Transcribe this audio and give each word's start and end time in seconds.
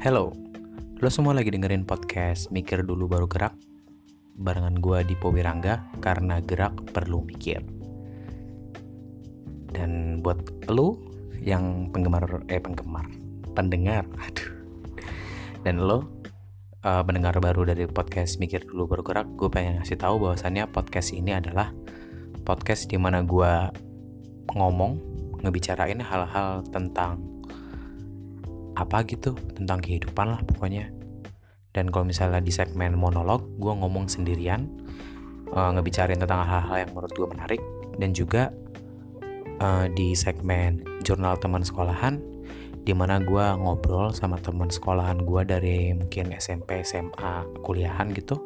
Hello, 0.00 0.32
lo 0.96 1.12
semua 1.12 1.36
lagi 1.36 1.52
dengerin 1.52 1.84
podcast 1.84 2.48
Mikir 2.48 2.88
Dulu 2.88 3.04
Baru 3.04 3.28
Gerak. 3.28 3.52
Barengan 4.32 4.80
gue 4.80 5.04
di 5.04 5.12
Powirangga 5.12 5.92
karena 6.00 6.40
gerak 6.40 6.72
perlu 6.96 7.20
mikir. 7.20 7.60
Dan 9.68 10.24
buat 10.24 10.40
lo 10.72 10.96
yang 11.36 11.92
penggemar, 11.92 12.24
eh 12.48 12.56
penggemar, 12.64 13.12
pendengar, 13.52 14.08
aduh. 14.24 14.48
Dan 15.68 15.84
lo 15.84 16.08
uh, 16.80 17.04
pendengar 17.04 17.36
baru 17.36 17.68
dari 17.68 17.84
podcast 17.84 18.40
Mikir 18.40 18.64
Dulu 18.72 18.88
Baru 18.88 19.04
Gerak 19.04 19.28
Gue 19.36 19.52
pengen 19.52 19.84
ngasih 19.84 20.00
tahu 20.00 20.16
bahwasannya 20.16 20.64
podcast 20.72 21.12
ini 21.12 21.36
adalah 21.36 21.76
podcast 22.48 22.88
di 22.88 22.96
mana 22.96 23.20
gue 23.20 23.52
ngomong, 24.56 24.96
ngebicarain 25.44 26.00
hal-hal 26.00 26.64
tentang 26.72 27.29
apa 28.80 29.04
gitu 29.04 29.36
tentang 29.54 29.84
kehidupan 29.84 30.32
lah 30.32 30.40
pokoknya. 30.48 30.88
Dan 31.70 31.92
kalau 31.92 32.08
misalnya 32.08 32.42
di 32.42 32.50
segmen 32.50 32.96
monolog 32.98 33.46
gue 33.60 33.70
ngomong 33.70 34.10
sendirian 34.10 34.66
uh, 35.54 35.70
ngebicarain 35.76 36.18
tentang 36.18 36.42
hal-hal 36.42 36.82
yang 36.82 36.90
menurut 36.96 37.12
gue 37.14 37.28
menarik. 37.28 37.62
Dan 38.00 38.16
juga 38.16 38.50
uh, 39.60 39.86
di 39.92 40.16
segmen 40.16 40.82
jurnal 41.04 41.36
teman 41.38 41.62
sekolahan 41.62 42.18
di 42.80 42.96
mana 42.96 43.20
gue 43.20 43.46
ngobrol 43.60 44.10
sama 44.16 44.40
teman 44.40 44.72
sekolahan 44.72 45.20
gue 45.20 45.42
dari 45.44 45.92
mungkin 45.92 46.32
SMP 46.34 46.80
SMA 46.82 47.62
kuliahan 47.62 48.10
gitu. 48.16 48.40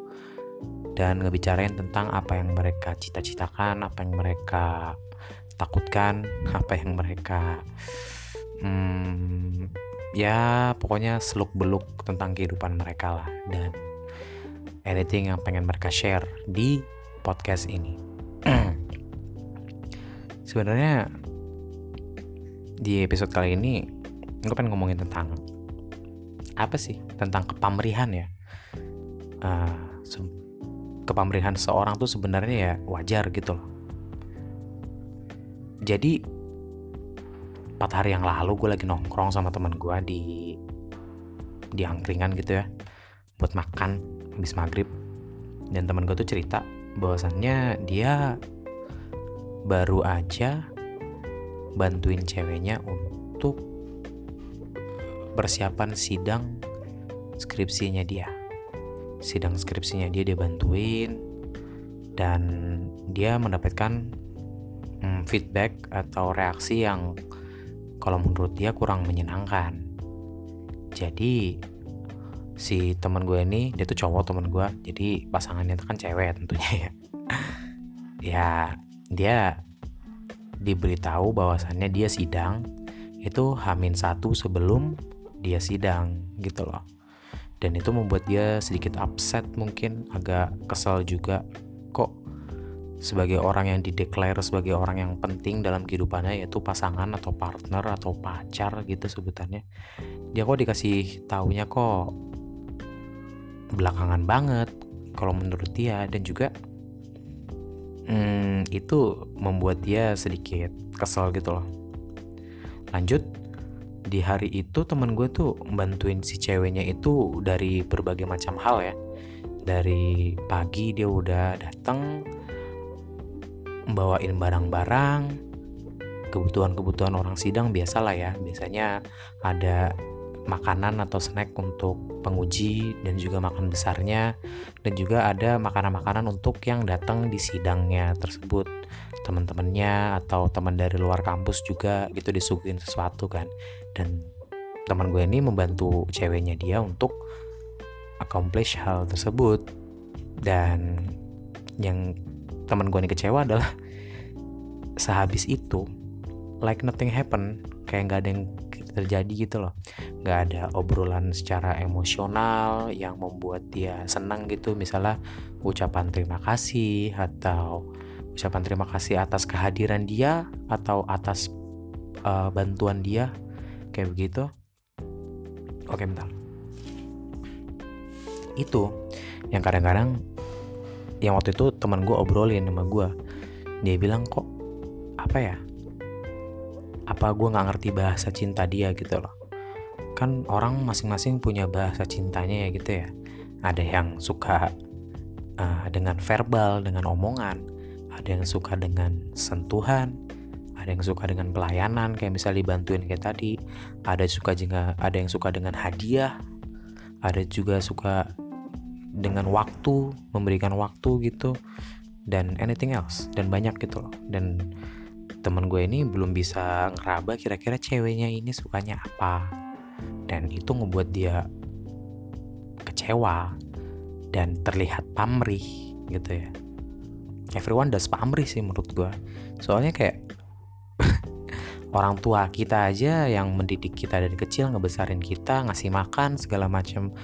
Dan 0.95 1.23
ngebicarain 1.23 1.75
tentang 1.75 2.07
apa 2.11 2.39
yang 2.39 2.55
mereka 2.55 2.95
cita-citakan 2.95 3.83
apa 3.83 3.99
yang 4.05 4.13
mereka 4.15 4.95
takutkan 5.55 6.27
apa 6.51 6.75
yang 6.75 6.99
mereka 6.99 7.63
hmm, 8.59 9.71
ya 10.15 10.71
pokoknya 10.79 11.19
seluk 11.19 11.51
beluk 11.51 11.83
tentang 12.07 12.31
kehidupan 12.31 12.79
mereka 12.79 13.19
lah 13.21 13.27
dan 13.51 13.75
anything 14.87 15.27
yang 15.27 15.39
pengen 15.43 15.67
mereka 15.67 15.91
share 15.91 16.23
di 16.47 16.79
podcast 17.19 17.67
ini. 17.67 17.99
Sebenarnya 20.49 21.11
di 22.79 23.03
episode 23.03 23.33
kali 23.33 23.59
ini 23.59 23.83
gue 24.39 24.55
pengen 24.55 24.71
ngomongin 24.71 25.03
tentang 25.03 25.35
apa 26.55 26.79
sih? 26.79 26.95
Tentang 27.19 27.43
kepamrihan 27.51 28.07
ya. 28.15 28.27
Uh, 29.43 29.85
kepamrihan 31.05 31.53
seorang 31.53 31.95
tuh 32.01 32.09
sebenarnya 32.09 32.57
ya 32.57 32.73
wajar 32.89 33.29
gitu 33.29 33.55
loh. 33.55 33.65
Jadi 35.85 36.25
empat 37.85 38.01
hari 38.01 38.17
yang 38.17 38.25
lalu 38.25 38.57
gue 38.57 38.69
lagi 38.73 38.89
nongkrong 38.89 39.29
sama 39.29 39.53
teman 39.53 39.77
gue 39.77 39.93
di 40.09 40.21
di 41.69 41.85
angkringan 41.85 42.33
gitu 42.33 42.57
ya 42.57 42.65
buat 43.37 43.53
makan 43.53 44.01
habis 44.33 44.57
maghrib. 44.57 44.89
Dan 45.69 45.85
teman 45.85 46.09
gue 46.09 46.17
tuh 46.17 46.25
cerita 46.25 46.65
bahwasannya 46.97 47.85
dia 47.85 48.41
baru 49.69 50.01
aja 50.01 50.65
bantuin 51.77 52.25
ceweknya 52.25 52.81
untuk 52.81 53.61
persiapan 55.37 55.93
sidang 55.93 56.57
skripsinya 57.37 58.01
dia. 58.01 58.33
Sidang 59.21 59.61
skripsinya 59.61 60.09
dia 60.09 60.25
dia 60.25 60.33
bantuin 60.33 61.21
dan 62.17 62.41
dia 63.13 63.37
mendapatkan 63.37 64.09
hmm, 65.05 65.29
feedback 65.29 65.85
atau 65.93 66.33
reaksi 66.33 66.81
yang 66.81 67.13
kalau 68.05 68.21
menurut 68.21 68.53
dia 68.53 68.69
kurang 68.69 69.01
menyenangkan. 69.09 69.81
Jadi 70.93 71.57
si 72.53 72.93
teman 73.01 73.25
gue 73.25 73.41
ini 73.41 73.73
dia 73.73 73.83
tuh 73.83 73.99
cowok 73.99 74.31
teman 74.31 74.47
gue 74.47 74.63
jadi 74.87 75.27
pasangannya 75.27 75.75
itu 75.75 75.85
kan 75.89 75.97
cewek 75.97 76.37
tentunya 76.37 76.71
ya. 76.77 76.91
Ya 78.25 78.49
dia 79.09 79.61
diberitahu 80.57 81.29
bahwasannya 81.35 81.93
dia 81.93 82.09
sidang 82.09 82.65
itu 83.21 83.53
hamin 83.53 83.93
satu 83.93 84.33
sebelum 84.33 84.97
dia 85.41 85.61
sidang 85.61 86.25
gitu 86.41 86.65
loh. 86.65 86.81
Dan 87.61 87.77
itu 87.77 87.93
membuat 87.93 88.25
dia 88.25 88.57
sedikit 88.61 88.97
upset 88.97 89.45
mungkin 89.53 90.09
agak 90.09 90.53
kesal 90.65 91.05
juga. 91.05 91.45
Kok 91.93 92.24
sebagai 92.99 93.43
orang 93.43 93.69
yang 93.69 93.79
dideklar 93.83 94.39
sebagai 94.39 94.73
orang 94.73 94.97
yang 95.03 95.11
penting 95.19 95.59
dalam 95.59 95.83
kehidupannya 95.83 96.41
yaitu 96.41 96.63
pasangan 96.63 97.11
atau 97.13 97.35
partner 97.35 97.83
atau 97.83 98.15
pacar 98.15 98.81
gitu 98.87 99.05
sebutannya. 99.11 99.67
Dia 100.31 100.43
kok 100.47 100.59
dikasih 100.59 101.27
taunya 101.27 101.67
kok 101.67 102.15
belakangan 103.75 104.23
banget 104.23 104.69
kalau 105.15 105.35
menurut 105.35 105.69
dia. 105.75 106.07
Dan 106.07 106.23
juga 106.23 106.51
hmm, 108.07 108.71
itu 108.71 109.27
membuat 109.35 109.83
dia 109.83 110.15
sedikit 110.15 110.71
kesel 110.95 111.35
gitu 111.35 111.59
loh. 111.59 111.65
Lanjut 112.95 113.23
di 114.05 114.21
hari 114.21 114.53
itu 114.53 114.85
temen 114.85 115.17
gue 115.17 115.25
tuh 115.33 115.57
bantuin 115.73 116.21
si 116.21 116.37
ceweknya 116.37 116.85
itu 116.85 117.41
dari 117.41 117.81
berbagai 117.81 118.29
macam 118.29 118.55
hal 118.61 118.77
ya. 118.81 118.95
Dari 119.65 120.37
pagi 120.45 120.93
dia 120.93 121.09
udah 121.09 121.57
datang 121.57 122.21
bawain 123.91 124.37
barang-barang 124.37 125.45
kebutuhan-kebutuhan 126.35 127.15
orang 127.15 127.39
sidang 127.39 127.71
biasalah 127.71 128.11
ya. 128.11 128.31
Biasanya 128.35 128.99
ada 129.39 129.95
makanan 130.45 131.01
atau 131.01 131.17
snack 131.17 131.55
untuk 131.57 131.97
penguji 132.21 132.93
dan 133.01 133.15
juga 133.15 133.39
makan 133.39 133.71
besarnya. 133.71 134.35
Dan 134.83 134.93
juga 134.99 135.31
ada 135.31 135.57
makanan-makanan 135.57 136.27
untuk 136.27 136.59
yang 136.67 136.83
datang 136.83 137.31
di 137.31 137.39
sidangnya 137.39 138.13
tersebut. 138.19 138.67
Teman-temannya 139.25 140.21
atau 140.21 140.51
teman 140.51 140.77
dari 140.77 140.99
luar 141.01 141.25
kampus 141.25 141.65
juga 141.65 142.11
gitu 142.13 142.29
disuguhin 142.35 142.77
sesuatu 142.77 143.31
kan. 143.31 143.49
Dan 143.95 144.21
teman 144.85 145.09
gue 145.09 145.25
ini 145.25 145.41
membantu 145.41 146.05
ceweknya 146.13 146.53
dia 146.53 146.77
untuk 146.83 147.15
accomplish 148.21 148.77
hal 148.77 149.09
tersebut. 149.09 149.65
Dan 150.35 150.99
yang 151.79 152.13
teman 152.65 152.89
gue 152.89 152.99
ini 153.01 153.09
kecewa 153.09 153.45
adalah 153.45 153.69
sehabis 154.95 155.45
itu 155.45 155.85
like 156.63 156.81
nothing 156.81 157.11
happen 157.11 157.61
kayak 157.85 158.09
nggak 158.09 158.19
ada 158.25 158.29
yang 158.31 158.43
terjadi 158.95 159.33
gitu 159.47 159.57
loh. 159.59 159.75
Nggak 160.23 160.39
ada 160.49 160.61
obrolan 160.71 161.35
secara 161.35 161.75
emosional 161.83 162.89
yang 162.95 163.19
membuat 163.19 163.67
dia 163.69 164.07
senang 164.07 164.47
gitu. 164.47 164.73
Misalnya 164.73 165.19
ucapan 165.61 166.09
terima 166.09 166.39
kasih 166.39 167.11
atau 167.11 167.83
ucapan 168.33 168.61
terima 168.63 168.87
kasih 168.87 169.19
atas 169.19 169.43
kehadiran 169.43 170.07
dia 170.07 170.47
atau 170.71 171.03
atas 171.07 171.51
uh, 172.23 172.47
bantuan 172.51 173.03
dia 173.03 173.31
kayak 173.91 174.15
begitu. 174.15 174.47
Oke 175.91 176.07
bentar. 176.07 176.27
Itu 178.55 179.11
yang 179.51 179.61
kadang-kadang 179.61 180.23
yang 181.25 181.33
waktu 181.33 181.57
itu 181.57 181.73
teman 181.81 182.05
gue 182.05 182.13
obrolin 182.13 182.69
sama 182.69 182.85
gue 182.85 183.09
dia 183.81 183.97
bilang 184.01 184.25
kok 184.25 184.45
apa 185.21 185.37
ya? 185.41 185.55
Apa 187.05 187.33
gue 187.37 187.47
nggak 187.53 187.65
ngerti 187.69 187.89
bahasa 187.93 188.29
cinta 188.33 188.65
dia? 188.65 188.93
Gitu 188.97 189.17
loh. 189.17 189.33
Kan 190.17 190.41
orang 190.47 190.81
masing-masing 190.85 191.37
punya 191.37 191.69
bahasa 191.69 192.05
cintanya 192.05 192.65
ya 192.65 192.69
gitu 192.73 192.91
ya. 193.05 193.07
Ada 193.65 193.83
yang 193.85 194.07
suka 194.21 194.73
uh, 195.61 195.85
dengan 195.93 196.17
verbal 196.21 196.81
dengan 196.81 197.05
omongan. 197.09 197.61
Ada 198.15 198.41
yang 198.41 198.45
suka 198.45 198.73
dengan 198.73 199.21
sentuhan. 199.37 200.17
Ada 200.77 200.93
yang 200.93 201.03
suka 201.03 201.25
dengan 201.25 201.49
pelayanan 201.49 202.13
kayak 202.13 202.37
misalnya 202.37 202.61
dibantuin 202.61 203.05
kayak 203.05 203.21
tadi. 203.21 203.57
Ada 204.05 204.25
suka 204.29 204.53
juga 204.53 204.93
ada 205.01 205.17
yang 205.17 205.29
suka 205.29 205.53
dengan 205.53 205.73
hadiah. 205.73 206.37
Ada 207.25 207.41
juga 207.45 207.81
suka 207.81 208.33
dengan 209.15 209.47
waktu 209.47 210.11
memberikan 210.35 210.75
waktu 210.75 211.31
gitu 211.31 211.55
dan 212.27 212.59
anything 212.59 212.91
else 212.91 213.31
dan 213.31 213.47
banyak 213.47 213.79
gitu 213.79 214.03
loh. 214.03 214.13
Dan 214.27 214.75
teman 215.39 215.71
gue 215.71 215.87
ini 215.87 216.03
belum 216.03 216.35
bisa 216.35 216.91
ngeraba 216.99 217.39
kira-kira 217.39 217.79
ceweknya 217.79 218.27
ini 218.27 218.51
sukanya 218.51 218.99
apa. 218.99 219.47
Dan 220.27 220.51
itu 220.51 220.67
ngebuat 220.67 221.07
dia 221.15 221.47
kecewa 222.83 223.55
dan 224.35 224.59
terlihat 224.67 225.07
pamrih 225.15 225.95
gitu 226.11 226.43
ya. 226.43 226.49
Everyone 227.55 227.87
does 227.87 228.11
pamrih 228.11 228.43
sih 228.43 228.59
menurut 228.59 228.91
gue. 228.91 229.11
Soalnya 229.63 229.95
kayak 229.95 230.19
orang 231.95 232.19
tua 232.19 232.51
kita 232.51 232.91
aja 232.91 233.31
yang 233.31 233.55
mendidik 233.55 233.95
kita 233.95 234.19
dari 234.19 234.35
kecil 234.35 234.75
ngebesarin 234.75 235.23
kita 235.23 235.63
ngasih 235.69 235.87
makan 235.93 236.35
segala 236.35 236.67
macam 236.67 237.15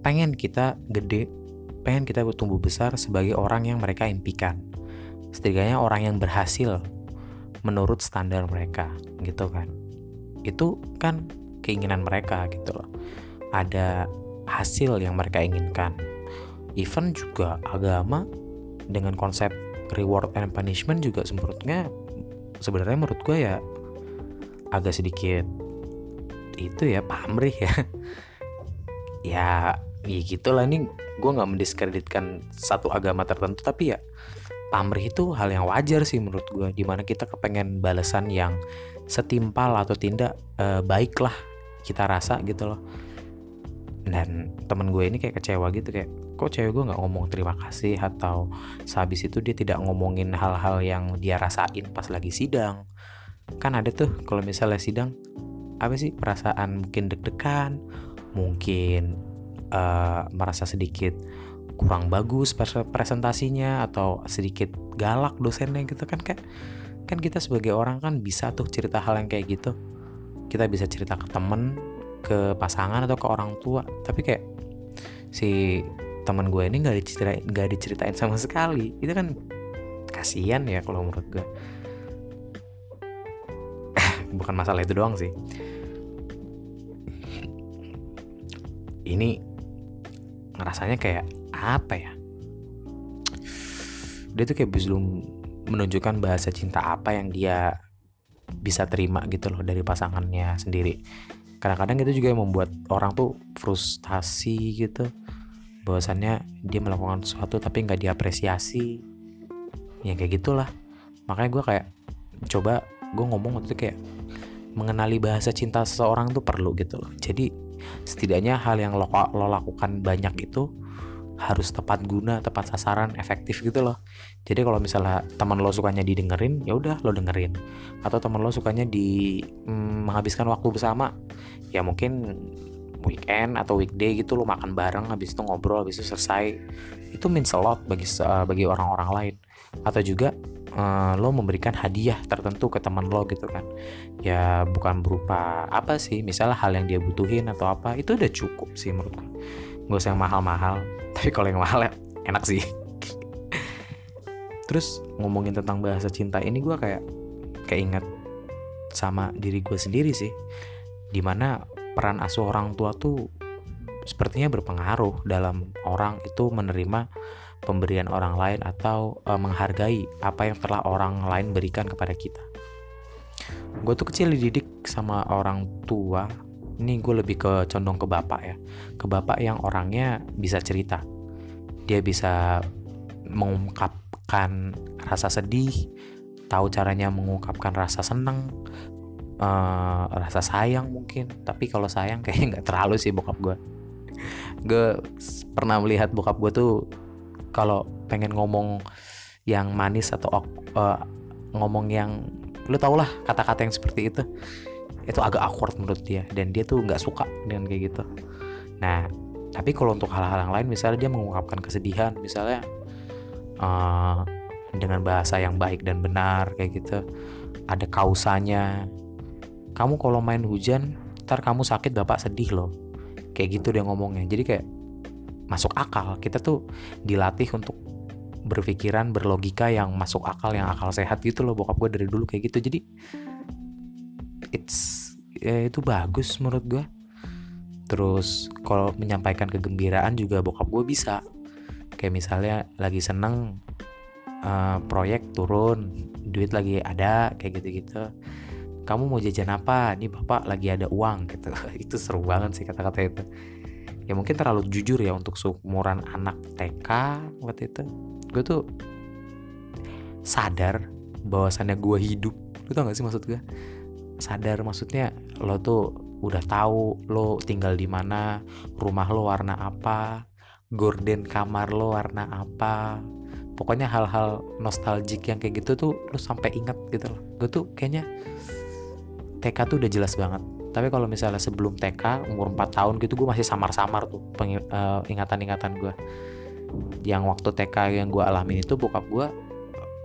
pengen 0.00 0.32
kita 0.32 0.80
gede 0.88 1.28
pengen 1.80 2.04
kita 2.04 2.24
tumbuh 2.36 2.60
besar 2.60 2.92
sebagai 3.00 3.36
orang 3.36 3.68
yang 3.68 3.78
mereka 3.80 4.04
impikan. 4.04 4.60
Setidaknya 5.32 5.80
orang 5.80 6.00
yang 6.04 6.16
berhasil 6.20 6.82
menurut 7.64 8.04
standar 8.04 8.44
mereka 8.48 8.92
gitu 9.24 9.48
kan. 9.48 9.68
Itu 10.44 10.80
kan 11.00 11.28
keinginan 11.64 12.04
mereka 12.04 12.48
gitu 12.52 12.76
loh. 12.76 12.88
Ada 13.52 14.08
hasil 14.48 15.00
yang 15.00 15.16
mereka 15.16 15.40
inginkan. 15.40 15.96
Even 16.76 17.12
juga 17.16 17.58
agama 17.66 18.24
dengan 18.90 19.14
konsep 19.14 19.50
reward 19.94 20.30
and 20.38 20.54
punishment 20.54 21.02
juga 21.02 21.26
menurutnya 21.34 21.90
sebenarnya 22.62 22.96
menurut 22.98 23.20
gue 23.26 23.38
ya 23.42 23.58
agak 24.70 24.94
sedikit 24.94 25.42
itu 26.60 26.92
ya 26.92 27.00
pamrih 27.00 27.56
ya. 27.56 27.74
Ya 29.20 29.76
ya 30.08 30.20
gitulah 30.24 30.64
nih 30.64 30.88
gue 31.20 31.30
nggak 31.30 31.50
mendiskreditkan 31.50 32.40
satu 32.52 32.88
agama 32.88 33.28
tertentu 33.28 33.60
tapi 33.60 33.92
ya 33.92 33.98
pamrih 34.70 35.10
itu 35.10 35.34
hal 35.34 35.50
yang 35.50 35.66
wajar 35.66 36.06
sih 36.06 36.22
menurut 36.22 36.46
gue 36.48 36.70
di 36.72 36.86
mana 36.86 37.02
kita 37.02 37.26
kepengen 37.26 37.82
balasan 37.82 38.30
yang 38.30 38.56
setimpal 39.10 39.74
atau 39.74 39.98
tidak 39.98 40.38
e, 40.54 40.80
baik 40.86 41.18
lah 41.18 41.34
kita 41.82 42.06
rasa 42.06 42.38
gitu 42.46 42.70
loh. 42.70 42.80
Dan 44.06 44.54
temen 44.70 44.94
gue 44.94 45.04
ini 45.10 45.18
kayak 45.18 45.42
kecewa 45.42 45.68
gitu 45.74 45.90
kayak 45.92 46.08
kok 46.38 46.54
cewek 46.54 46.72
gue 46.72 46.84
nggak 46.88 47.00
ngomong 47.02 47.26
terima 47.28 47.58
kasih? 47.58 47.98
Atau 47.98 48.48
sehabis 48.86 49.26
itu 49.26 49.42
dia 49.42 49.52
tidak 49.52 49.82
ngomongin 49.82 50.32
hal-hal 50.32 50.80
yang 50.80 51.18
dia 51.18 51.36
rasain 51.36 51.90
pas 51.90 52.06
lagi 52.08 52.30
sidang. 52.30 52.86
Kan 53.58 53.74
ada 53.74 53.90
tuh 53.90 54.22
kalau 54.24 54.40
misalnya 54.40 54.78
sidang 54.78 55.12
apa 55.82 55.98
sih 55.98 56.14
perasaan 56.14 56.86
mungkin 56.86 57.08
deg-degan 57.10 57.80
mungkin 58.36 59.16
uh, 59.70 60.26
merasa 60.34 60.66
sedikit 60.66 61.14
kurang 61.80 62.12
bagus 62.12 62.52
presentasinya 62.92 63.88
atau 63.88 64.20
sedikit 64.28 64.68
galak 65.00 65.40
dosennya 65.40 65.80
gitu 65.88 66.04
kan 66.04 66.20
kayak 66.20 66.44
kan 67.08 67.18
kita 67.18 67.40
sebagai 67.42 67.74
orang 67.74 67.98
kan 67.98 68.20
bisa 68.22 68.54
tuh 68.54 68.70
cerita 68.70 69.02
hal 69.02 69.18
yang 69.18 69.26
kayak 69.26 69.58
gitu. 69.58 69.74
Kita 70.46 70.70
bisa 70.70 70.86
cerita 70.86 71.18
ke 71.18 71.26
temen 71.26 71.74
ke 72.22 72.54
pasangan 72.54 73.02
atau 73.02 73.18
ke 73.18 73.26
orang 73.26 73.58
tua. 73.58 73.82
Tapi 74.06 74.20
kayak 74.22 74.42
si 75.34 75.82
teman 76.22 76.54
gue 76.54 76.62
ini 76.70 76.86
nggak 76.86 76.96
diceritain 77.02 77.42
nggak 77.50 77.68
diceritain 77.74 78.14
sama 78.14 78.38
sekali. 78.38 78.94
Itu 79.02 79.10
kan 79.10 79.34
kasihan 80.06 80.62
ya 80.70 80.86
kalau 80.86 81.02
menurut 81.02 81.26
gue. 81.34 81.44
Bukan 84.38 84.54
masalah 84.54 84.86
itu 84.86 84.94
doang 84.94 85.18
sih. 85.18 85.34
Ini 89.02 89.49
ngerasanya 90.60 90.96
kayak 91.00 91.24
apa 91.56 91.94
ya? 91.96 92.12
Dia 94.36 94.44
tuh 94.46 94.54
kayak 94.54 94.70
belum 94.70 95.04
menunjukkan 95.70 96.20
bahasa 96.22 96.52
cinta 96.52 96.82
apa 96.82 97.16
yang 97.16 97.30
dia 97.30 97.78
bisa 98.50 98.86
terima 98.90 99.22
gitu 99.30 99.50
loh 99.50 99.62
dari 99.62 99.80
pasangannya 99.80 100.58
sendiri. 100.58 101.00
Kadang-kadang 101.60 102.02
itu 102.02 102.22
juga 102.22 102.32
yang 102.32 102.40
membuat 102.42 102.72
orang 102.88 103.12
tuh 103.12 103.36
frustasi 103.56 104.80
gitu. 104.80 105.06
Bahwasannya 105.84 106.44
dia 106.64 106.80
melakukan 106.80 107.24
sesuatu 107.24 107.60
tapi 107.60 107.84
nggak 107.84 108.00
diapresiasi. 108.00 109.00
Ya 110.02 110.16
kayak 110.16 110.40
gitulah. 110.40 110.68
Makanya 111.28 111.50
gue 111.52 111.62
kayak 111.62 111.84
coba 112.48 112.82
gue 113.12 113.26
ngomong 113.26 113.60
waktu 113.60 113.74
itu 113.74 113.78
kayak 113.86 113.96
mengenali 114.74 115.18
bahasa 115.18 115.50
cinta 115.50 115.82
seseorang 115.82 116.30
tuh 116.30 116.42
perlu 116.42 116.72
gitu 116.78 116.96
loh. 116.96 117.10
Jadi 117.18 117.69
setidaknya 118.04 118.58
hal 118.58 118.78
yang 118.78 118.96
lo, 118.96 119.08
lo 119.10 119.46
lakukan 119.46 120.00
banyak 120.00 120.50
itu 120.50 120.70
harus 121.40 121.72
tepat 121.72 122.04
guna, 122.04 122.44
tepat 122.44 122.76
sasaran, 122.76 123.16
efektif 123.16 123.64
gitu 123.64 123.80
loh. 123.80 124.04
Jadi 124.44 124.60
kalau 124.60 124.76
misalnya 124.76 125.24
teman 125.40 125.56
lo 125.56 125.72
sukanya 125.72 126.04
didengerin, 126.04 126.60
ya 126.68 126.76
udah 126.76 127.00
lo 127.00 127.16
dengerin. 127.16 127.56
Atau 128.04 128.20
teman 128.20 128.44
lo 128.44 128.52
sukanya 128.52 128.84
di 128.84 129.40
mm, 129.40 130.04
menghabiskan 130.04 130.44
waktu 130.52 130.68
bersama, 130.68 131.16
ya 131.72 131.80
mungkin 131.80 132.36
weekend 133.04 133.56
atau 133.56 133.80
weekday 133.80 134.20
gitu 134.20 134.36
lo 134.36 134.44
makan 134.44 134.76
bareng 134.76 135.08
habis 135.08 135.32
itu 135.32 135.40
ngobrol 135.40 135.84
habis 135.84 136.00
itu 136.00 136.12
selesai 136.12 136.60
itu 137.10 137.26
means 137.32 137.50
a 137.56 137.60
bagi 137.88 138.06
uh, 138.20 138.44
bagi 138.44 138.64
orang-orang 138.68 139.10
lain 139.10 139.34
atau 139.82 140.00
juga 140.04 140.36
uh, 140.74 141.14
lo 141.18 141.30
memberikan 141.34 141.74
hadiah 141.74 142.18
tertentu 142.26 142.70
ke 142.70 142.78
teman 142.82 143.06
lo 143.06 143.26
gitu 143.26 143.46
kan. 143.46 143.64
Ya 144.20 144.66
bukan 144.68 145.02
berupa 145.02 145.66
apa 145.70 145.96
sih 145.96 146.22
misalnya 146.22 146.58
hal 146.58 146.74
yang 146.74 146.86
dia 146.86 146.98
butuhin 147.02 147.50
atau 147.50 147.70
apa 147.70 147.96
itu 147.96 148.14
udah 148.14 148.30
cukup 148.30 148.74
sih 148.76 148.94
menurut 148.94 149.16
gue 149.16 149.26
gak 149.90 150.06
usah 150.06 150.14
yang 150.14 150.22
mahal-mahal 150.22 150.78
tapi 151.18 151.30
kalau 151.34 151.48
yang 151.50 151.62
mahal 151.62 151.82
ya 151.82 151.92
enak 152.26 152.44
sih. 152.46 152.62
Terus 154.70 155.02
ngomongin 155.18 155.50
tentang 155.50 155.82
bahasa 155.82 156.06
cinta 156.06 156.38
ini 156.38 156.62
gue 156.62 156.78
kayak 156.78 157.02
keinget 157.66 158.06
sama 158.94 159.34
diri 159.34 159.58
gue 159.62 159.78
sendiri 159.78 160.14
sih. 160.14 160.30
Di 161.10 161.18
mana 161.18 161.58
peran 161.98 162.22
asuh 162.22 162.46
orang 162.46 162.78
tua 162.78 162.94
tuh 162.94 163.39
sepertinya 164.04 164.48
berpengaruh 164.52 165.24
dalam 165.28 165.72
orang 165.84 166.20
itu 166.24 166.48
menerima 166.48 167.10
pemberian 167.60 168.08
orang 168.08 168.34
lain 168.40 168.60
atau 168.64 169.20
e, 169.24 169.32
menghargai 169.36 170.00
apa 170.24 170.48
yang 170.48 170.56
telah 170.56 170.80
orang 170.88 171.24
lain 171.28 171.52
berikan 171.52 171.84
kepada 171.84 172.16
kita. 172.16 172.40
Gue 173.84 173.94
tuh 173.96 174.08
kecil 174.08 174.32
dididik 174.32 174.88
sama 174.88 175.24
orang 175.28 175.84
tua. 175.84 176.28
Ini 176.80 176.96
gue 177.04 177.14
lebih 177.20 177.36
ke 177.36 177.52
condong 177.68 178.00
ke 178.00 178.06
bapak 178.08 178.40
ya, 178.40 178.56
ke 178.96 179.04
bapak 179.04 179.36
yang 179.44 179.60
orangnya 179.60 180.24
bisa 180.32 180.64
cerita. 180.64 181.04
Dia 181.84 182.00
bisa 182.00 182.64
mengungkapkan 183.28 184.72
rasa 185.04 185.28
sedih, 185.28 185.92
tahu 186.48 186.72
caranya 186.72 187.12
mengungkapkan 187.12 187.76
rasa 187.76 188.00
senang, 188.00 188.48
uh, 189.40 190.04
rasa 190.08 190.44
sayang 190.44 190.92
mungkin 190.92 191.26
tapi 191.42 191.66
kalau 191.66 191.88
sayang 191.88 192.20
kayaknya 192.20 192.56
nggak 192.56 192.66
terlalu 192.68 193.00
sih 193.00 193.10
bokap 193.10 193.36
gue 193.40 193.56
gue 194.64 195.00
pernah 195.56 195.80
melihat 195.80 196.12
bokap 196.12 196.36
gue 196.38 196.50
tuh 196.52 196.72
kalau 197.50 197.86
pengen 198.06 198.32
ngomong 198.34 198.82
yang 199.48 199.72
manis 199.72 200.12
atau 200.12 200.44
uh, 200.76 200.98
ngomong 201.56 201.90
yang 201.90 202.24
lu 202.70 202.78
tau 202.78 202.94
lah 202.94 203.08
kata-kata 203.26 203.66
yang 203.66 203.74
seperti 203.74 204.12
itu 204.12 204.22
itu 205.08 205.18
agak 205.18 205.42
awkward 205.42 205.74
menurut 205.80 206.04
dia. 206.06 206.22
Dan 206.30 206.54
dia 206.54 206.62
tuh 206.62 206.84
nggak 206.84 207.00
suka 207.02 207.26
dengan 207.48 207.66
kayak 207.66 207.90
gitu. 207.90 208.02
Nah 208.78 209.10
tapi 209.50 209.74
kalau 209.74 209.98
untuk 209.98 210.10
hal-hal 210.14 210.46
yang 210.46 210.54
lain 210.54 210.66
misalnya 210.70 210.98
dia 211.06 211.10
mengungkapkan 211.10 211.58
kesedihan 211.58 212.14
misalnya 212.22 212.62
uh, 213.58 214.22
dengan 214.70 215.02
bahasa 215.02 215.42
yang 215.42 215.58
baik 215.58 215.82
dan 215.82 215.98
benar 215.98 216.54
kayak 216.54 216.78
gitu 216.78 217.02
ada 217.66 217.86
kausanya 217.90 218.86
kamu 219.74 219.98
kalau 219.98 220.22
main 220.22 220.46
hujan 220.46 220.94
ntar 221.26 221.42
kamu 221.42 221.66
sakit 221.66 221.90
bapak 221.90 222.22
sedih 222.22 222.54
loh 222.54 222.70
kayak 223.40 223.56
gitu 223.56 223.72
dia 223.72 223.80
ngomongnya. 223.80 224.28
Jadi 224.28 224.42
kayak 224.44 224.64
masuk 225.48 225.72
akal. 225.72 226.20
Kita 226.20 226.36
tuh 226.36 226.68
dilatih 227.00 227.48
untuk 227.56 227.72
berpikiran 228.44 229.16
berlogika 229.16 229.72
yang 229.72 229.96
masuk 229.96 230.28
akal 230.28 230.52
yang 230.52 230.68
akal 230.68 230.92
sehat 230.92 231.24
gitu 231.24 231.40
loh. 231.40 231.56
Bokap 231.56 231.80
gue 231.80 231.88
dari 231.96 232.06
dulu 232.06 232.28
kayak 232.28 232.52
gitu. 232.52 232.60
Jadi 232.60 232.78
it's 234.52 235.16
ya 235.40 235.72
itu 235.72 235.80
bagus 235.80 236.36
menurut 236.36 236.64
gue 236.68 236.84
terus 237.88 238.52
kalau 238.62 238.92
menyampaikan 239.00 239.48
kegembiraan 239.48 240.14
juga 240.20 240.44
bokap 240.44 240.68
gue 240.68 240.84
bisa. 240.84 241.24
Kayak 241.96 242.12
misalnya 242.12 242.56
lagi 242.76 243.00
seneng 243.00 243.64
uh, 244.44 244.78
proyek 244.84 245.32
turun 245.32 245.88
duit 246.30 246.52
lagi 246.54 246.78
ada 246.78 247.34
kayak 247.40 247.60
gitu-gitu 247.60 248.12
kamu 248.90 249.06
mau 249.06 249.22
jajan 249.22 249.54
apa? 249.54 249.94
Nih 249.94 250.10
bapak 250.10 250.50
lagi 250.50 250.74
ada 250.74 250.90
uang 250.90 251.30
gitu. 251.30 251.54
Itu 251.86 251.94
seru 251.94 252.26
banget 252.26 252.58
sih 252.58 252.66
kata-kata 252.66 252.98
itu. 253.06 253.22
Ya 254.10 254.18
mungkin 254.18 254.34
terlalu 254.34 254.66
jujur 254.66 254.98
ya 254.98 255.14
untuk 255.14 255.38
seumuran 255.38 256.02
anak 256.10 256.34
TK 256.58 256.88
waktu 257.46 257.70
itu. 257.70 257.86
Gue 258.34 258.42
tuh 258.42 258.66
sadar 260.26 260.90
bahwasannya 261.22 261.78
gue 261.78 261.98
hidup. 262.02 262.34
Lu 262.66 262.74
tau 262.74 262.90
gak 262.90 262.98
sih 262.98 263.06
maksud 263.06 263.22
gue 263.22 263.38
sadar 264.18 264.66
maksudnya 264.66 265.14
lo 265.38 265.62
tuh 265.62 265.94
udah 266.26 266.42
tahu 266.42 267.06
lo 267.06 267.38
tinggal 267.38 267.78
di 267.78 267.86
mana 267.86 268.42
rumah 268.76 269.08
lo 269.08 269.30
warna 269.30 269.56
apa 269.56 270.26
gorden 270.74 271.22
kamar 271.22 271.70
lo 271.70 271.94
warna 271.94 272.26
apa. 272.34 272.98
Pokoknya 273.54 273.86
hal-hal 273.86 274.42
nostalgic 274.58 275.30
yang 275.30 275.38
kayak 275.38 275.62
gitu 275.62 275.78
tuh 275.78 275.92
lo 276.10 276.18
sampai 276.18 276.50
ingat 276.58 276.74
gitu 276.90 277.14
loh. 277.14 277.22
Gue 277.38 277.46
tuh 277.46 277.70
kayaknya 277.78 278.02
TK 279.40 279.58
tuh 279.66 279.76
udah 279.80 279.90
jelas 279.90 280.14
banget. 280.14 280.42
Tapi 280.70 280.86
kalau 280.92 281.10
misalnya 281.10 281.42
sebelum 281.42 281.74
TK 281.74 282.30
umur 282.30 282.54
4 282.54 282.76
tahun 282.76 282.94
gitu 283.02 283.18
gue 283.18 283.28
masih 283.28 283.42
samar-samar 283.42 284.06
tuh 284.06 284.22
uh, 284.38 285.02
ingatan-ingatan 285.08 285.72
gue 285.80 285.94
yang 287.02 287.26
waktu 287.26 287.50
TK 287.50 287.98
yang 287.98 288.08
gue 288.14 288.22
alamin 288.22 288.62
itu 288.62 288.78
bokap 288.78 289.02
gue 289.10 289.26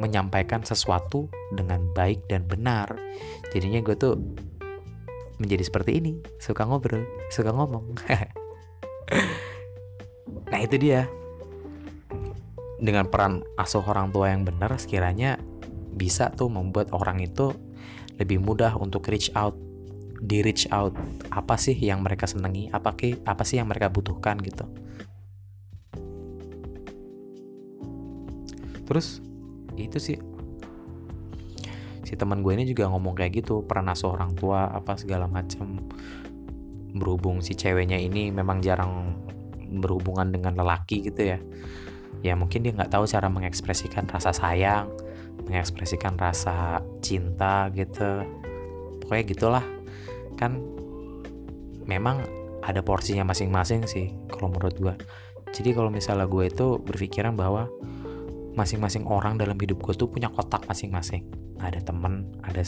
menyampaikan 0.01 0.65
sesuatu 0.65 1.29
dengan 1.53 1.85
baik 1.93 2.25
dan 2.25 2.47
benar. 2.49 2.97
Jadinya 3.53 3.79
gue 3.85 3.95
tuh 3.95 4.17
menjadi 5.37 5.63
seperti 5.67 5.91
ini 5.99 6.13
suka 6.41 6.65
ngobrol 6.65 7.03
suka 7.29 7.51
ngomong. 7.51 7.85
Nah 10.45 10.59
itu 10.61 10.77
dia. 10.77 11.09
Dengan 12.75 13.07
peran 13.07 13.41
asuh 13.55 13.81
orang 13.83 14.11
tua 14.11 14.29
yang 14.31 14.43
benar 14.43 14.71
sekiranya 14.75 15.39
bisa 15.95 16.31
tuh 16.31 16.51
membuat 16.51 16.91
orang 16.91 17.23
itu 17.23 17.55
lebih 18.15 18.39
mudah 18.39 18.75
untuk 18.79 19.07
reach 19.11 19.31
out 19.35 19.55
di 20.25 20.39
reach 20.39 20.65
out 20.71 20.95
apa 21.29 21.59
sih 21.59 21.75
yang 21.75 22.01
mereka 22.01 22.25
senangi? 22.25 22.71
Apa 22.71 22.95
ke 22.95 23.19
apa 23.27 23.43
sih 23.43 23.59
yang 23.59 23.67
mereka 23.67 23.91
butuhkan 23.91 24.39
gitu? 24.41 24.65
Terus 28.85 29.19
itu 29.75 29.97
sih. 29.99 30.17
Si 32.05 32.13
teman 32.13 32.45
gue 32.45 32.53
ini 32.53 32.69
juga 32.69 32.85
ngomong 32.87 33.17
kayak 33.17 33.43
gitu 33.43 33.65
pernah 33.65 33.97
seorang 33.97 34.37
tua 34.37 34.69
apa 34.69 34.93
segala 34.93 35.25
macam 35.25 35.81
berhubung 36.95 37.41
si 37.41 37.57
ceweknya 37.57 37.99
ini 37.99 38.29
memang 38.31 38.61
jarang 38.61 39.17
berhubungan 39.81 40.31
dengan 40.31 40.55
lelaki 40.55 41.01
gitu 41.01 41.35
ya. 41.35 41.39
Ya 42.23 42.33
mungkin 42.37 42.63
dia 42.63 42.71
nggak 42.71 42.93
tahu 42.93 43.09
cara 43.09 43.27
mengekspresikan 43.27 44.07
rasa 44.07 44.31
sayang 44.31 44.87
mengekspresikan 45.43 46.15
rasa 46.15 46.79
cinta 47.03 47.67
gitu. 47.75 48.23
Pokoknya 49.03 49.23
gitulah. 49.27 49.65
Kan 50.39 50.63
memang 51.83 52.23
ada 52.63 52.81
porsinya 52.81 53.27
masing-masing 53.27 53.85
sih 53.85 54.09
kalau 54.31 54.49
menurut 54.49 54.75
gue 54.81 54.95
jadi 55.55 55.71
kalau 55.71 55.87
misalnya 55.87 56.27
gue 56.27 56.51
itu 56.51 56.83
berpikiran 56.83 57.31
bahwa 57.39 57.71
masing-masing 58.59 59.07
orang 59.07 59.39
dalam 59.39 59.55
hidup 59.55 59.79
gue 59.79 59.95
tuh 59.95 60.11
punya 60.11 60.27
kotak 60.27 60.67
masing-masing. 60.67 61.31
Ada 61.63 61.79
temen 61.79 62.35
ada 62.43 62.59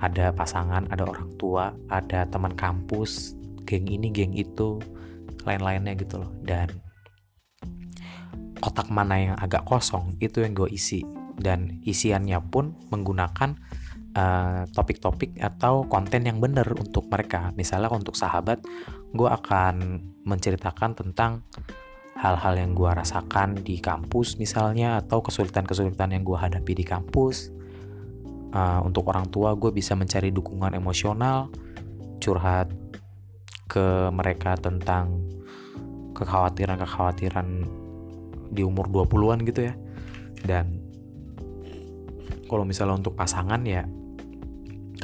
ada 0.00 0.32
pasangan 0.32 0.88
ada 0.88 1.04
orang 1.04 1.36
tua 1.36 1.76
ada 1.92 2.24
teman 2.24 2.56
kampus 2.56 3.36
geng 3.68 3.84
ini 3.84 4.08
geng 4.08 4.32
itu 4.32 4.80
lain-lainnya 5.44 5.92
gitu 6.00 6.24
loh. 6.24 6.32
Dan 6.40 6.72
kotak 8.64 8.88
mana 8.88 9.20
yang 9.20 9.36
agak 9.36 9.68
kosong 9.68 10.16
itu 10.24 10.40
yang 10.40 10.56
gue 10.56 10.72
isi 10.72 11.04
dan 11.38 11.82
isiannya 11.82 12.38
pun 12.50 12.74
menggunakan 12.90 13.58
eh, 14.14 14.62
topik-topik 14.70 15.38
uh, 15.42 15.50
atau 15.50 15.86
konten 15.90 16.26
yang 16.26 16.38
benar 16.38 16.66
untuk 16.78 17.10
mereka. 17.10 17.50
Misalnya 17.58 17.90
untuk 17.90 18.14
sahabat 18.14 18.62
gue 19.14 19.28
akan 19.28 20.02
menceritakan 20.26 20.94
tentang 20.94 21.42
hal-hal 22.14 22.54
yang 22.56 22.72
gue 22.72 22.86
rasakan 22.86 23.58
di 23.66 23.82
kampus 23.82 24.38
misalnya 24.38 25.02
atau 25.02 25.20
kesulitan-kesulitan 25.20 26.14
yang 26.14 26.22
gue 26.22 26.38
hadapi 26.38 26.72
di 26.72 26.84
kampus. 26.86 27.50
Uh, 28.54 28.78
untuk 28.86 29.10
orang 29.10 29.26
tua 29.34 29.58
gue 29.58 29.74
bisa 29.74 29.98
mencari 29.98 30.30
dukungan 30.30 30.78
emosional 30.78 31.50
curhat 32.22 32.70
ke 33.66 34.14
mereka 34.14 34.54
tentang 34.54 35.26
kekhawatiran-kekhawatiran 36.14 37.66
di 38.54 38.62
umur 38.62 38.86
20-an 38.86 39.42
gitu 39.42 39.60
ya. 39.66 39.74
Dan 40.46 40.83
kalau 42.48 42.64
misalnya 42.66 43.00
untuk 43.00 43.16
pasangan 43.16 43.60
ya 43.64 43.84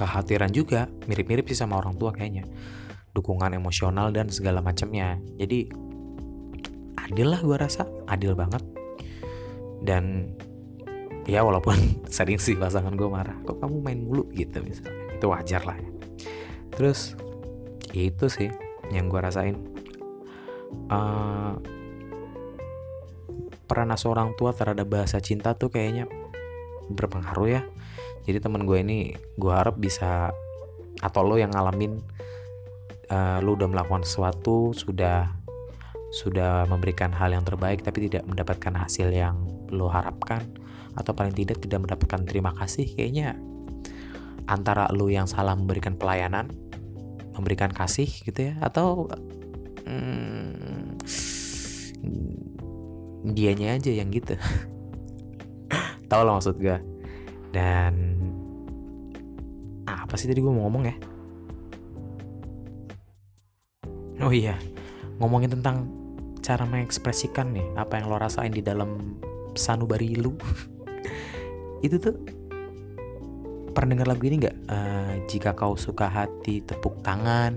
kekhawatiran 0.00 0.50
juga 0.54 0.88
mirip-mirip 1.04 1.44
sih 1.50 1.58
sama 1.58 1.76
orang 1.76 1.96
tua 2.00 2.14
kayaknya. 2.14 2.48
Dukungan 3.12 3.52
emosional 3.52 4.14
dan 4.14 4.32
segala 4.32 4.64
macamnya. 4.64 5.20
Jadi 5.36 5.68
adil 7.10 7.28
lah 7.28 7.40
gue 7.42 7.56
rasa 7.58 7.84
adil 8.08 8.32
banget. 8.32 8.64
Dan 9.84 10.32
ya 11.28 11.44
walaupun 11.44 11.76
sering 12.16 12.40
sih 12.40 12.56
pasangan 12.56 12.96
gue 12.96 13.08
marah 13.08 13.36
kok 13.44 13.60
kamu 13.60 13.76
main 13.84 14.00
mulu? 14.00 14.24
gitu 14.32 14.62
misalnya. 14.64 14.96
Itu 15.20 15.26
wajar 15.28 15.62
lah 15.68 15.76
ya. 15.76 15.90
Terus 16.72 17.18
ya 17.92 18.08
itu 18.08 18.26
sih 18.32 18.48
yang 18.94 19.12
gue 19.12 19.20
rasain. 19.20 19.58
Uh, 20.86 21.58
peran 23.66 23.90
seorang 23.94 24.34
tua 24.34 24.50
terhadap 24.50 24.86
bahasa 24.86 25.22
cinta 25.22 25.54
tuh 25.54 25.70
kayaknya 25.70 26.06
berpengaruh 26.90 27.48
ya. 27.48 27.62
Jadi 28.26 28.38
teman 28.42 28.68
gue 28.68 28.78
ini 28.82 29.14
gue 29.38 29.52
harap 29.52 29.78
bisa 29.80 30.34
atau 31.00 31.24
lo 31.24 31.40
yang 31.40 31.50
ngalamin 31.54 32.02
uh, 33.10 33.38
lo 33.40 33.56
udah 33.56 33.68
melakukan 33.68 34.04
sesuatu 34.04 34.76
sudah 34.76 35.32
sudah 36.10 36.66
memberikan 36.66 37.14
hal 37.14 37.30
yang 37.30 37.46
terbaik 37.46 37.86
tapi 37.86 38.10
tidak 38.10 38.26
mendapatkan 38.26 38.74
hasil 38.74 39.14
yang 39.14 39.38
lo 39.70 39.86
harapkan 39.86 40.42
atau 40.98 41.14
paling 41.14 41.32
tidak 41.32 41.62
tidak 41.62 41.86
mendapatkan 41.86 42.26
terima 42.26 42.50
kasih 42.52 42.84
kayaknya 42.84 43.38
antara 44.50 44.90
lo 44.90 45.06
yang 45.06 45.30
salah 45.30 45.54
memberikan 45.54 45.94
pelayanan 45.94 46.50
memberikan 47.38 47.70
kasih 47.70 48.10
gitu 48.10 48.50
ya 48.50 48.58
atau 48.58 49.06
hmm, 49.86 50.98
dianya 53.30 53.78
aja 53.78 53.94
yang 53.94 54.10
gitu 54.10 54.34
tahu 56.10 56.22
lah 56.26 56.34
maksud 56.34 56.58
gue 56.58 56.76
dan 57.54 57.94
apa 59.86 60.18
sih 60.18 60.26
tadi 60.26 60.42
gue 60.42 60.50
mau 60.50 60.66
ngomong 60.66 60.84
ya? 60.90 60.96
Oh 64.20 64.34
iya 64.34 64.58
ngomongin 65.22 65.54
tentang 65.54 65.86
cara 66.40 66.64
mengekspresikan 66.66 67.52
nih 67.54 67.66
apa 67.76 68.00
yang 68.00 68.10
lo 68.10 68.18
rasain 68.18 68.50
di 68.50 68.64
dalam 68.64 69.20
sanubari 69.54 70.18
lu. 70.18 70.34
Itu 71.86 72.02
tuh 72.02 72.16
pernah 73.70 73.94
dengar 73.94 74.10
lagu 74.10 74.26
ini 74.26 74.42
nggak? 74.42 74.56
Uh, 74.66 75.14
jika 75.30 75.54
kau 75.54 75.78
suka 75.78 76.10
hati 76.10 76.64
tepuk 76.64 77.00
tangan. 77.06 77.54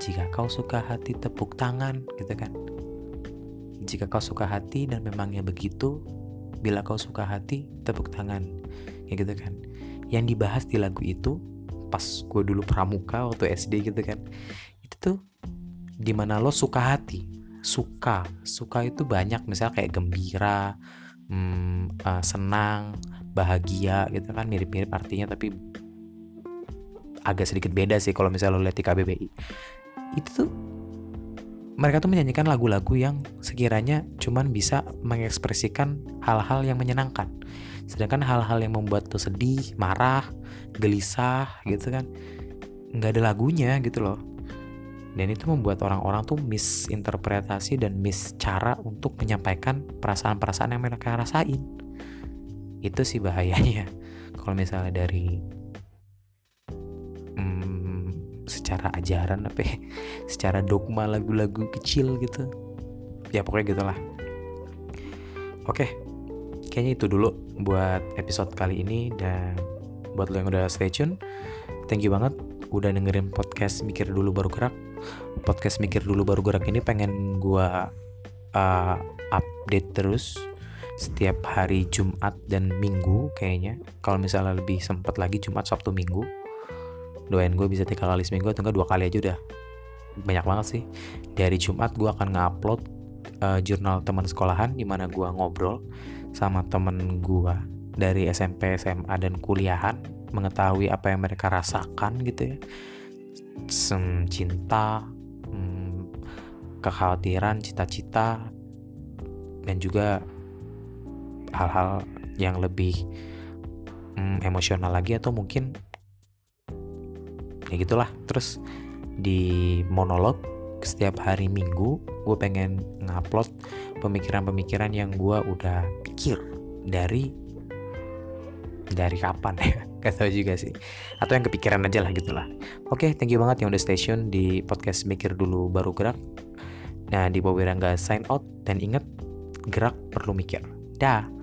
Jika 0.00 0.32
kau 0.32 0.48
suka 0.48 0.80
hati 0.80 1.12
tepuk 1.12 1.54
tangan 1.60 2.02
gitu 2.16 2.32
kan. 2.32 2.50
Jika 3.84 4.08
kau 4.08 4.20
suka 4.20 4.48
hati 4.48 4.88
dan 4.88 5.04
memangnya 5.04 5.44
begitu 5.44 6.00
bila 6.60 6.84
kau 6.84 7.00
suka 7.00 7.24
hati 7.24 7.66
tepuk 7.82 8.12
tangan. 8.12 8.44
Ya 9.08 9.18
gitu 9.18 9.32
kan. 9.34 9.56
Yang 10.12 10.24
dibahas 10.36 10.64
di 10.68 10.76
lagu 10.76 11.00
itu 11.02 11.40
pas 11.90 12.02
gue 12.02 12.42
dulu 12.46 12.62
pramuka 12.62 13.26
waktu 13.26 13.50
SD 13.50 13.90
gitu 13.90 13.98
kan 14.06 14.22
itu 14.78 14.94
tuh 15.02 15.16
di 15.98 16.14
mana 16.14 16.38
lo 16.38 16.54
suka 16.54 16.96
hati? 16.96 17.26
Suka. 17.60 18.24
Suka 18.46 18.86
itu 18.86 19.04
banyak. 19.04 19.44
Misalnya 19.44 19.82
kayak 19.82 19.90
gembira 19.92 20.78
hmm, 21.28 22.00
uh, 22.04 22.22
senang 22.24 22.96
bahagia 23.32 24.08
gitu 24.12 24.30
kan. 24.32 24.48
Mirip-mirip 24.48 24.88
artinya 24.92 25.28
tapi 25.28 25.52
agak 27.24 27.48
sedikit 27.48 27.72
beda 27.72 28.00
sih 28.00 28.16
kalau 28.16 28.32
misalnya 28.32 28.56
lo 28.56 28.64
lihat 28.64 28.76
di 28.80 28.84
KBBI 28.84 29.28
itu 30.16 30.28
tuh 30.32 30.48
mereka 31.80 32.04
tuh 32.04 32.12
menyanyikan 32.12 32.44
lagu-lagu 32.44 32.92
yang 32.92 33.24
sekiranya 33.40 34.04
cuman 34.20 34.52
bisa 34.52 34.84
mengekspresikan 35.00 36.04
hal-hal 36.20 36.60
yang 36.60 36.76
menyenangkan. 36.76 37.32
Sedangkan 37.88 38.20
hal-hal 38.20 38.60
yang 38.60 38.76
membuat 38.76 39.08
lo 39.08 39.16
sedih 39.16 39.72
marah 39.80 40.28
gelisah 40.76 41.48
gitu 41.64 41.88
kan 41.88 42.04
nggak 42.92 43.16
ada 43.16 43.32
lagunya 43.32 43.80
gitu 43.80 44.04
loh. 44.04 44.20
Dan 45.16 45.32
itu 45.32 45.48
membuat 45.48 45.80
orang-orang 45.82 46.22
tuh 46.22 46.38
misinterpretasi 46.38 47.80
dan 47.80 47.98
mis 47.98 48.36
cara 48.36 48.76
untuk 48.84 49.16
menyampaikan 49.16 49.82
perasaan-perasaan 50.04 50.76
yang 50.76 50.84
mereka 50.84 51.16
rasain. 51.16 51.64
Itu 52.84 53.02
sih 53.08 53.24
bahayanya. 53.24 53.88
Kalau 54.38 54.54
misalnya 54.54 55.02
dari 55.02 55.40
secara 58.70 58.94
ajaran 58.94 59.50
apa 59.50 59.66
ya, 59.66 59.74
secara 60.32 60.62
dogma 60.62 61.10
lagu-lagu 61.10 61.66
kecil 61.74 62.22
gitu. 62.22 62.46
Ya 63.34 63.42
pokoknya 63.42 63.74
gitulah. 63.74 63.98
Oke 65.66 65.90
kayaknya 66.70 66.94
itu 66.94 67.10
dulu 67.10 67.34
buat 67.66 68.00
episode 68.14 68.54
kali 68.54 68.86
ini. 68.86 69.10
Dan 69.10 69.58
buat 70.14 70.30
lo 70.30 70.38
yang 70.38 70.50
udah 70.50 70.70
stay 70.70 70.90
tune 70.90 71.18
thank 71.90 72.02
you 72.02 72.10
banget 72.10 72.34
udah 72.70 72.94
dengerin 72.94 73.34
podcast 73.34 73.82
mikir 73.82 74.06
dulu 74.06 74.30
baru 74.30 74.48
gerak. 74.48 74.74
Podcast 75.42 75.82
mikir 75.82 76.06
dulu 76.06 76.22
baru 76.22 76.46
gerak 76.46 76.70
ini 76.70 76.78
pengen 76.78 77.42
gue 77.42 77.68
uh, 78.54 78.96
update 79.34 79.90
terus 79.90 80.38
setiap 80.94 81.42
hari 81.42 81.90
Jumat 81.90 82.38
dan 82.46 82.70
Minggu 82.78 83.34
kayaknya. 83.34 83.82
Kalau 84.06 84.22
misalnya 84.22 84.54
lebih 84.54 84.78
sempat 84.78 85.18
lagi 85.18 85.42
Jumat 85.42 85.66
Sabtu 85.66 85.90
Minggu 85.90 86.39
doain 87.30 87.54
gue 87.54 87.66
bisa 87.70 87.86
tiga 87.86 88.10
kali 88.10 88.26
seminggu 88.26 88.50
atau 88.50 88.66
enggak 88.66 88.76
dua 88.76 88.86
kali 88.90 89.06
aja 89.06 89.18
udah. 89.22 89.38
Banyak 90.26 90.44
banget 90.44 90.66
sih. 90.66 90.82
Dari 91.38 91.56
Jumat 91.56 91.94
gue 91.94 92.10
akan 92.10 92.34
ngupload 92.34 92.80
uh, 93.40 93.58
jurnal 93.62 94.02
teman 94.02 94.26
sekolahan 94.26 94.74
di 94.74 94.82
mana 94.82 95.06
gue 95.06 95.24
ngobrol 95.24 95.80
sama 96.34 96.66
temen 96.66 97.22
gue 97.22 97.54
dari 97.94 98.26
SMP 98.30 98.74
SMA 98.74 99.14
dan 99.18 99.38
kuliahan 99.38 99.98
mengetahui 100.30 100.90
apa 100.90 101.10
yang 101.14 101.22
mereka 101.22 101.46
rasakan 101.46 102.18
gitu 102.26 102.54
ya. 102.54 102.56
Sem 103.70 104.26
cinta 104.26 105.06
hmm, 105.46 106.10
kekhawatiran 106.82 107.62
cita-cita 107.62 108.50
dan 109.62 109.76
juga 109.78 110.18
hal-hal 111.54 112.02
yang 112.38 112.58
lebih 112.58 112.94
hmm, 114.16 114.42
emosional 114.42 114.90
lagi 114.90 115.18
atau 115.18 115.34
mungkin 115.34 115.76
ya 117.70 117.74
gitulah 117.78 118.10
terus 118.26 118.58
di 119.20 119.80
monolog 119.88 120.36
setiap 120.80 121.20
hari 121.20 121.46
minggu 121.46 122.00
gue 122.24 122.36
pengen 122.36 122.82
ngupload 123.04 123.48
pemikiran-pemikiran 124.00 124.92
yang 124.92 125.12
gue 125.12 125.38
udah 125.38 125.84
pikir 126.04 126.40
dari 126.88 127.30
dari 128.90 129.16
kapan 129.20 129.56
ya 129.60 129.80
Gak 130.00 130.16
tau 130.16 130.32
juga 130.32 130.56
sih. 130.56 130.72
Atau 131.20 131.36
yang 131.36 131.44
kepikiran 131.44 131.84
aja 131.84 132.00
lah 132.00 132.12
gitu 132.16 132.32
lah. 132.32 132.48
Oke, 132.88 133.12
thank 133.12 133.28
you 133.28 133.36
banget 133.36 133.60
yang 133.60 133.68
udah 133.68 133.80
station 133.80 134.32
di 134.32 134.64
podcast 134.64 135.04
Mikir 135.04 135.36
Dulu 135.36 135.68
Baru 135.68 135.92
Gerak. 135.92 136.16
Nah, 137.12 137.28
di 137.28 137.44
Bobby 137.44 137.68
Rangga 137.68 138.00
sign 138.00 138.24
out. 138.32 138.40
Dan 138.64 138.80
ingat, 138.80 139.04
gerak 139.68 139.92
perlu 140.08 140.32
mikir. 140.32 140.64
Dah. 140.96 141.39